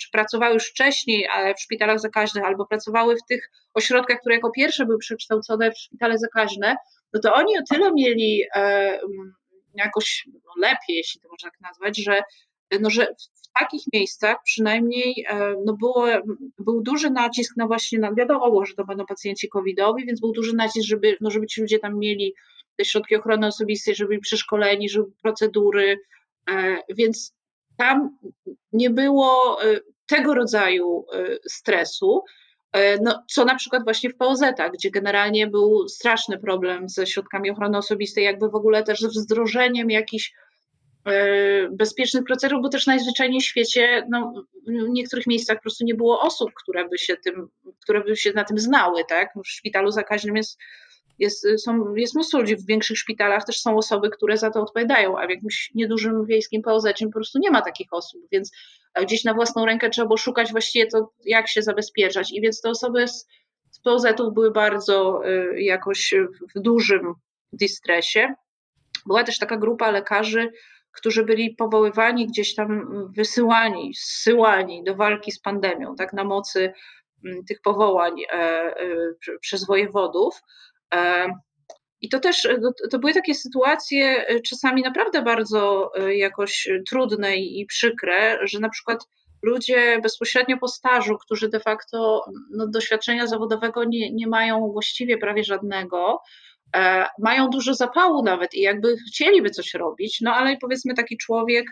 czy 0.00 0.10
pracowały 0.12 0.54
już 0.54 0.70
wcześniej 0.70 1.28
w 1.58 1.60
szpitalach 1.60 2.00
zakaźnych 2.00 2.44
albo 2.44 2.66
pracowały 2.66 3.16
w 3.16 3.26
tych 3.28 3.50
ośrodkach, 3.74 4.20
które 4.20 4.34
jako 4.34 4.50
pierwsze 4.50 4.86
były 4.86 4.98
przekształcone 4.98 5.70
w 5.70 5.78
szpitale 5.78 6.18
zakaźne, 6.18 6.76
no 7.12 7.20
to 7.20 7.34
oni 7.34 7.58
o 7.58 7.62
tyle 7.70 7.92
mieli 7.92 8.42
e, 8.56 9.00
jakoś 9.74 10.28
lepiej, 10.56 10.96
jeśli 10.96 11.20
to 11.20 11.28
można 11.28 11.50
tak 11.50 11.60
nazwać, 11.60 11.98
że 11.98 12.22
no, 12.80 12.90
że 12.90 13.06
w 13.34 13.60
takich 13.60 13.82
miejscach 13.92 14.36
przynajmniej 14.44 15.26
no 15.64 15.76
było, 15.76 16.06
był 16.58 16.82
duży 16.82 17.10
nacisk 17.10 17.56
na 17.56 17.66
właśnie, 17.66 17.98
na, 17.98 18.14
wiadomo 18.14 18.64
że 18.64 18.74
to 18.74 18.84
będą 18.84 19.06
pacjenci 19.06 19.48
covidowi, 19.48 20.06
więc 20.06 20.20
był 20.20 20.32
duży 20.32 20.56
nacisk, 20.56 20.86
żeby, 20.88 21.16
no, 21.20 21.30
żeby 21.30 21.46
ci 21.46 21.60
ludzie 21.60 21.78
tam 21.78 21.98
mieli 21.98 22.34
te 22.76 22.84
środki 22.84 23.16
ochrony 23.16 23.46
osobistej, 23.46 23.94
żeby 23.94 24.08
byli 24.08 24.20
przeszkoleni, 24.20 24.88
żeby 24.88 25.06
procedury, 25.22 25.98
więc 26.88 27.34
tam 27.76 28.18
nie 28.72 28.90
było 28.90 29.58
tego 30.06 30.34
rodzaju 30.34 31.06
stresu. 31.48 32.22
E, 32.72 32.98
no, 33.02 33.24
co 33.28 33.44
na 33.44 33.54
przykład 33.54 33.84
właśnie 33.84 34.10
w 34.10 34.16
poz 34.16 34.40
gdzie 34.74 34.90
generalnie 34.90 35.46
był 35.46 35.88
straszny 35.88 36.38
problem 36.38 36.88
ze 36.88 37.06
środkami 37.06 37.50
ochrony 37.50 37.78
osobistej, 37.78 38.24
jakby 38.24 38.48
w 38.48 38.54
ogóle 38.54 38.82
też 38.82 39.00
z 39.00 39.24
wdrożeniem 39.24 39.90
jakichś 39.90 40.34
e, 41.06 41.68
bezpiecznych 41.68 42.24
procedur, 42.24 42.62
bo 42.62 42.68
też 42.68 42.86
najzwyczajniej 42.86 43.40
w 43.40 43.44
świecie 43.44 44.06
no, 44.10 44.44
w 44.66 44.88
niektórych 44.88 45.26
miejscach 45.26 45.56
po 45.56 45.62
prostu 45.62 45.84
nie 45.84 45.94
było 45.94 46.20
osób, 46.20 46.50
które 46.54 46.88
by 46.88 46.98
się 46.98 47.16
tym, 47.16 47.48
które 47.82 48.04
by 48.04 48.16
się 48.16 48.32
na 48.32 48.44
tym 48.44 48.58
znały, 48.58 49.04
tak? 49.08 49.30
W 49.44 49.48
szpitalu 49.48 49.90
zakaźnym 49.90 50.36
jest 50.36 50.58
jest, 51.20 51.46
są, 51.64 51.94
jest 51.94 52.14
mnóstwo 52.14 52.38
ludzi 52.38 52.56
w 52.56 52.66
większych 52.66 52.98
szpitalach, 52.98 53.44
też 53.44 53.60
są 53.60 53.76
osoby, 53.76 54.10
które 54.10 54.36
za 54.36 54.50
to 54.50 54.60
odpowiadają, 54.60 55.18
a 55.18 55.26
w 55.26 55.30
jakimś 55.30 55.70
niedużym 55.74 56.26
wiejskim 56.26 56.62
POZ 56.62 56.84
po 57.04 57.12
prostu 57.12 57.38
nie 57.38 57.50
ma 57.50 57.62
takich 57.62 57.92
osób, 57.92 58.20
więc 58.32 58.50
gdzieś 59.02 59.24
na 59.24 59.34
własną 59.34 59.66
rękę 59.66 59.90
trzeba 59.90 60.06
było 60.06 60.16
szukać 60.16 60.52
właściwie 60.52 60.86
to, 60.86 61.12
jak 61.24 61.48
się 61.48 61.62
zabezpieczać. 61.62 62.32
I 62.32 62.40
więc 62.40 62.60
te 62.60 62.70
osoby 62.70 63.08
z, 63.08 63.26
z 63.70 63.80
POZ-ów 63.80 64.34
były 64.34 64.50
bardzo 64.50 65.20
y, 65.28 65.62
jakoś 65.62 66.14
w 66.56 66.60
dużym 66.60 67.14
distresie. 67.52 68.34
Była 69.06 69.24
też 69.24 69.38
taka 69.38 69.56
grupa 69.56 69.90
lekarzy, 69.90 70.52
którzy 70.92 71.24
byli 71.24 71.54
powoływani, 71.54 72.26
gdzieś 72.26 72.54
tam 72.54 72.86
wysyłani, 73.16 73.94
zsyłani 73.94 74.84
do 74.84 74.94
walki 74.94 75.32
z 75.32 75.40
pandemią, 75.40 75.94
tak 75.96 76.12
na 76.12 76.24
mocy 76.24 76.72
tych 77.48 77.60
powołań 77.60 78.22
e, 78.22 78.34
e, 78.34 78.76
przez 79.40 79.66
wojewodów. 79.66 80.42
E, 80.94 81.26
I 82.00 82.08
to 82.08 82.20
też, 82.20 82.48
to 82.90 82.98
były 82.98 83.14
takie 83.14 83.34
sytuacje 83.34 84.26
czasami 84.48 84.82
naprawdę 84.82 85.22
bardzo 85.22 85.92
jakoś 86.14 86.68
trudne 86.88 87.36
i 87.36 87.66
przykre, 87.66 88.38
że 88.46 88.60
na 88.60 88.68
przykład 88.68 89.06
ludzie 89.42 90.00
bezpośrednio 90.02 90.58
po 90.58 90.68
stażu, 90.68 91.18
którzy 91.18 91.48
de 91.48 91.60
facto 91.60 92.24
no, 92.50 92.66
doświadczenia 92.66 93.26
zawodowego 93.26 93.84
nie, 93.84 94.12
nie 94.12 94.26
mają 94.26 94.72
właściwie 94.72 95.18
prawie 95.18 95.44
żadnego, 95.44 96.18
e, 96.76 97.06
mają 97.18 97.50
dużo 97.50 97.74
zapału 97.74 98.22
nawet 98.22 98.54
i 98.54 98.60
jakby 98.60 98.96
chcieliby 99.08 99.50
coś 99.50 99.74
robić, 99.74 100.18
no 100.20 100.34
ale 100.34 100.56
powiedzmy 100.60 100.94
taki 100.94 101.16
człowiek 101.16 101.66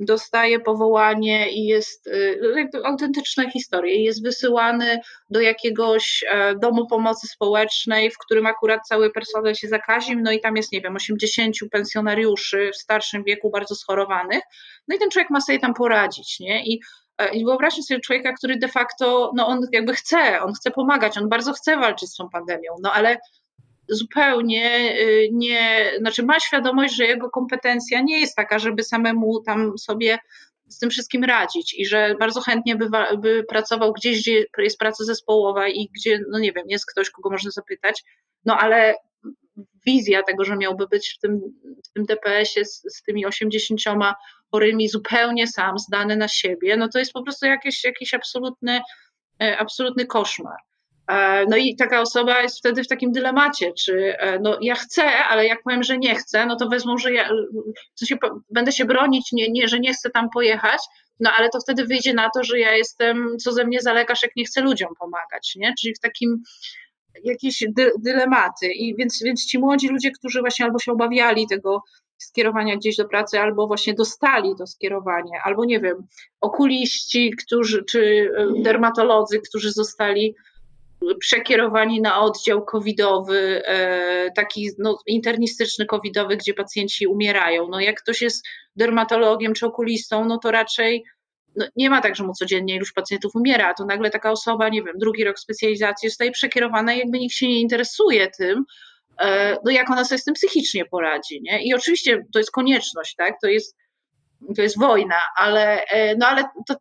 dostaje 0.00 0.60
powołanie 0.60 1.52
i 1.52 1.64
jest 1.64 2.06
y, 2.06 2.40
autentyczna 2.84 3.50
historia. 3.50 3.94
Jest 3.94 4.22
wysyłany 4.22 5.00
do 5.30 5.40
jakiegoś 5.40 6.24
e, 6.28 6.54
domu 6.54 6.86
pomocy 6.86 7.26
społecznej, 7.26 8.10
w 8.10 8.18
którym 8.18 8.46
akurat 8.46 8.80
cały 8.88 9.10
personel 9.10 9.54
się 9.54 9.68
zakaził, 9.68 10.20
no 10.20 10.32
i 10.32 10.40
tam 10.40 10.56
jest, 10.56 10.72
nie 10.72 10.80
wiem, 10.80 10.96
80 10.96 11.56
pensjonariuszy 11.70 12.70
w 12.74 12.76
starszym 12.76 13.24
wieku, 13.24 13.50
bardzo 13.50 13.74
schorowanych, 13.74 14.42
no 14.88 14.96
i 14.96 14.98
ten 14.98 15.10
człowiek 15.10 15.30
ma 15.30 15.40
sobie 15.40 15.58
tam 15.58 15.74
poradzić, 15.74 16.40
nie? 16.40 16.64
I 16.64 16.80
e, 17.18 17.34
i 17.34 17.44
wyobraźcie 17.44 17.82
sobie 17.82 18.00
człowieka, 18.00 18.32
który 18.32 18.58
de 18.58 18.68
facto, 18.68 19.32
no 19.36 19.46
on 19.46 19.60
jakby 19.72 19.94
chce, 19.94 20.42
on 20.42 20.52
chce 20.52 20.70
pomagać, 20.70 21.18
on 21.18 21.28
bardzo 21.28 21.52
chce 21.52 21.76
walczyć 21.76 22.10
z 22.10 22.16
tą 22.16 22.28
pandemią, 22.28 22.72
no 22.82 22.92
ale 22.92 23.18
zupełnie 23.88 24.94
y, 25.00 25.28
nie, 25.32 25.92
znaczy 25.98 26.22
ma 26.22 26.40
świadomość, 26.40 26.94
że 26.94 27.04
jego 27.04 27.30
kompetencja 27.30 28.00
nie 28.00 28.20
jest 28.20 28.36
taka, 28.36 28.58
żeby 28.58 28.82
samemu 28.82 29.42
tam 29.42 29.78
sobie 29.78 30.18
z 30.68 30.78
tym 30.78 30.90
wszystkim 30.90 31.24
radzić 31.24 31.74
i 31.74 31.86
że 31.86 32.14
bardzo 32.20 32.40
chętnie 32.40 32.76
by, 32.76 33.44
pracował 33.48 33.92
gdzieś, 33.92 34.20
gdzie 34.20 34.46
jest 34.58 34.78
praca 34.78 35.04
zespołowa 35.04 35.68
i 35.68 35.88
gdzie, 35.92 36.20
no 36.30 36.38
nie 36.38 36.52
wiem, 36.52 36.64
jest 36.68 36.86
ktoś, 36.86 37.10
kogo 37.10 37.30
można 37.30 37.50
zapytać, 37.50 38.04
no 38.44 38.58
ale 38.58 38.94
wizja 39.86 40.22
tego, 40.22 40.44
że 40.44 40.56
miałby 40.56 40.88
być 40.88 41.14
w 41.16 41.18
tym, 41.18 41.40
w 41.84 41.92
tym 41.92 42.04
DPS-ie 42.04 42.66
z, 42.66 42.82
z 42.96 43.02
tymi 43.02 43.26
80 43.26 43.80
chorymi 44.50 44.88
zupełnie 44.88 45.46
sam, 45.46 45.78
zdany 45.78 46.16
na 46.16 46.28
siebie, 46.28 46.76
no 46.76 46.88
to 46.88 46.98
jest 46.98 47.12
po 47.12 47.22
prostu 47.22 47.46
jakiś, 47.46 47.84
jakiś 47.84 48.14
absolutny, 48.14 48.80
e, 49.42 49.58
absolutny 49.58 50.06
koszmar. 50.06 50.56
E, 51.08 51.44
no 51.46 51.56
i 51.56 51.76
taka 51.76 52.00
osoba 52.00 52.42
jest 52.42 52.58
wtedy 52.58 52.84
w 52.84 52.88
takim 52.88 53.12
dylemacie, 53.12 53.72
czy 53.72 54.18
e, 54.18 54.38
no 54.38 54.58
ja 54.60 54.74
chcę, 54.74 55.04
ale 55.04 55.46
jak 55.46 55.62
powiem, 55.62 55.82
że 55.82 55.98
nie 55.98 56.14
chcę, 56.14 56.46
no 56.46 56.56
to 56.56 56.68
wezmą, 56.68 56.98
że 56.98 57.12
ja 57.12 57.28
w 57.94 57.98
sensie, 57.98 58.16
będę 58.50 58.72
się 58.72 58.84
bronić, 58.84 59.32
nie, 59.32 59.50
nie, 59.50 59.68
że 59.68 59.80
nie 59.80 59.94
chcę 59.94 60.10
tam 60.10 60.30
pojechać, 60.30 60.80
no 61.20 61.30
ale 61.38 61.48
to 61.48 61.60
wtedy 61.60 61.84
wyjdzie 61.84 62.14
na 62.14 62.30
to, 62.34 62.44
że 62.44 62.58
ja 62.58 62.76
jestem, 62.76 63.36
co 63.38 63.52
ze 63.52 63.64
mnie 63.64 63.80
za 63.80 63.92
lekarz, 63.92 64.22
jak 64.22 64.36
nie 64.36 64.44
chcę 64.44 64.60
ludziom 64.60 64.90
pomagać, 65.00 65.52
nie? 65.56 65.74
Czyli 65.80 65.94
w 65.94 66.00
takim 66.00 66.42
jakieś 67.24 67.64
dy, 67.76 67.92
dylematy. 67.98 68.66
I 68.66 68.96
więc, 68.96 69.22
więc 69.24 69.46
ci 69.46 69.58
młodzi 69.58 69.88
ludzie, 69.88 70.10
którzy 70.10 70.40
właśnie 70.40 70.64
albo 70.64 70.78
się 70.78 70.92
obawiali 70.92 71.46
tego 71.46 71.82
skierowania 72.18 72.76
gdzieś 72.76 72.96
do 72.96 73.08
pracy, 73.08 73.40
albo 73.40 73.66
właśnie 73.66 73.94
dostali 73.94 74.50
to 74.58 74.66
skierowanie, 74.66 75.40
albo 75.44 75.64
nie 75.64 75.80
wiem, 75.80 75.96
okuliści, 76.40 77.32
którzy, 77.46 77.84
czy 77.84 78.30
e, 78.36 78.62
dermatolodzy, 78.62 79.40
którzy 79.48 79.72
zostali 79.72 80.34
przekierowani 81.20 82.00
na 82.00 82.20
oddział 82.20 82.64
covidowy, 82.64 83.62
e, 83.66 84.30
taki 84.30 84.70
no, 84.78 84.98
internistyczny 85.06 85.86
covidowy, 85.86 86.36
gdzie 86.36 86.54
pacjenci 86.54 87.06
umierają. 87.06 87.68
No 87.68 87.80
jak 87.80 88.02
ktoś 88.02 88.22
jest 88.22 88.46
dermatologiem 88.76 89.54
czy 89.54 89.66
okulistą, 89.66 90.24
no 90.24 90.38
to 90.38 90.50
raczej 90.50 91.04
no, 91.56 91.66
nie 91.76 91.90
ma 91.90 92.00
tak, 92.00 92.16
że 92.16 92.24
mu 92.24 92.32
codziennie 92.32 92.74
iluś 92.74 92.92
pacjentów 92.92 93.34
umiera, 93.34 93.74
to 93.74 93.84
nagle 93.84 94.10
taka 94.10 94.30
osoba, 94.30 94.68
nie 94.68 94.82
wiem, 94.82 94.98
drugi 94.98 95.24
rok 95.24 95.38
specjalizacji 95.38 96.08
zostaje 96.08 96.30
przekierowana 96.30 96.94
i 96.94 96.98
jakby 96.98 97.18
nikt 97.18 97.34
się 97.34 97.48
nie 97.48 97.60
interesuje 97.60 98.30
tym, 98.38 98.64
e, 99.20 99.56
no 99.64 99.70
jak 99.70 99.90
ona 99.90 100.04
sobie 100.04 100.18
z 100.18 100.24
tym 100.24 100.34
psychicznie 100.34 100.84
poradzi, 100.84 101.42
nie? 101.42 101.64
I 101.64 101.74
oczywiście 101.74 102.26
to 102.32 102.38
jest 102.38 102.50
konieczność, 102.50 103.14
tak? 103.14 103.34
To 103.42 103.48
jest, 103.48 103.76
to 104.56 104.62
jest 104.62 104.78
wojna, 104.78 105.20
ale, 105.36 105.84
e, 105.84 106.16
no 106.16 106.26
ale 106.26 106.44
to, 106.66 106.74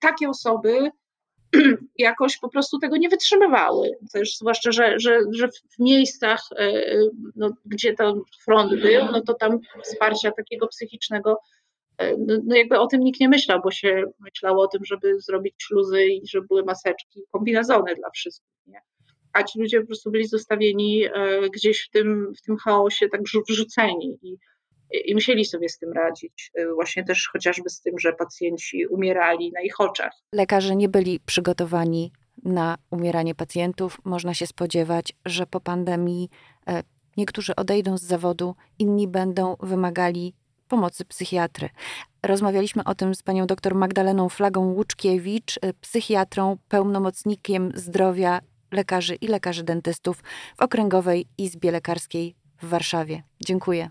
takie 0.00 0.28
osoby 0.28 0.90
jakoś 1.98 2.38
po 2.38 2.48
prostu 2.48 2.78
tego 2.78 2.96
nie 2.96 3.08
wytrzymywały. 3.08 3.90
Też 4.12 4.36
zwłaszcza, 4.36 4.72
że, 4.72 4.98
że, 4.98 5.20
że 5.30 5.48
w 5.48 5.78
miejscach, 5.78 6.40
e, 6.58 6.72
no, 7.36 7.50
gdzie 7.64 7.94
ten 7.94 8.20
front 8.44 8.80
był, 8.80 9.04
no 9.12 9.20
to 9.20 9.34
tam 9.34 9.58
wsparcia 9.82 10.32
takiego 10.32 10.68
psychicznego, 10.68 11.40
e, 11.98 12.16
no, 12.18 12.34
no 12.44 12.56
jakby 12.56 12.78
o 12.78 12.86
tym 12.86 13.00
nikt 13.00 13.20
nie 13.20 13.28
myślał, 13.28 13.60
bo 13.64 13.70
się 13.70 14.02
myślało 14.20 14.64
o 14.64 14.68
tym, 14.68 14.84
żeby 14.84 15.20
zrobić 15.20 15.54
śluzy 15.58 16.04
i 16.04 16.28
żeby 16.28 16.46
były 16.46 16.62
maseczki, 16.64 17.22
kombinezony 17.32 17.94
dla 17.94 18.10
wszystkich. 18.10 18.52
Nie? 18.66 18.80
A 19.32 19.42
ci 19.42 19.60
ludzie 19.60 19.80
po 19.80 19.86
prostu 19.86 20.10
byli 20.10 20.26
zostawieni 20.26 21.04
e, 21.04 21.10
gdzieś 21.54 21.86
w 21.86 21.90
tym, 21.90 22.32
w 22.38 22.42
tym 22.42 22.56
chaosie, 22.56 23.08
tak 23.08 23.20
wrzuceni. 23.48 24.18
I, 24.22 24.36
i 25.04 25.14
musieli 25.14 25.44
sobie 25.44 25.68
z 25.68 25.78
tym 25.78 25.92
radzić, 25.92 26.50
y, 26.58 26.74
właśnie 26.74 27.04
też 27.04 27.28
chociażby 27.32 27.70
z 27.70 27.80
tym, 27.80 27.98
że 27.98 28.12
pacjenci 28.12 28.86
umierali 28.86 29.52
na 29.52 29.60
ich 29.60 29.80
oczach. 29.80 30.12
Lekarze 30.32 30.76
nie 30.76 30.88
byli 30.88 31.20
przygotowani 31.20 32.12
na 32.44 32.78
umieranie 32.90 33.34
pacjentów. 33.34 33.98
Można 34.04 34.34
się 34.34 34.46
spodziewać, 34.46 35.12
że 35.26 35.46
po 35.46 35.60
pandemii 35.60 36.30
e, 36.68 36.82
niektórzy 37.16 37.56
odejdą 37.56 37.98
z 37.98 38.02
zawodu, 38.02 38.54
inni 38.78 39.08
będą 39.08 39.56
wymagali 39.60 40.34
pomocy 40.68 41.04
psychiatry. 41.04 41.68
Rozmawialiśmy 42.22 42.84
o 42.84 42.94
tym 42.94 43.14
z 43.14 43.22
panią 43.22 43.46
dr 43.46 43.74
Magdaleną 43.74 44.28
Flagą 44.28 44.72
Łuczkiewicz, 44.72 45.58
e, 45.62 45.72
psychiatrą, 45.72 46.56
pełnomocnikiem 46.68 47.72
zdrowia 47.74 48.40
lekarzy 48.72 49.14
i 49.14 49.26
lekarzy 49.26 49.64
dentystów 49.64 50.22
w 50.56 50.62
Okręgowej 50.62 51.26
Izbie 51.38 51.70
Lekarskiej 51.70 52.34
w 52.62 52.68
Warszawie. 52.68 53.22
Dziękuję. 53.46 53.90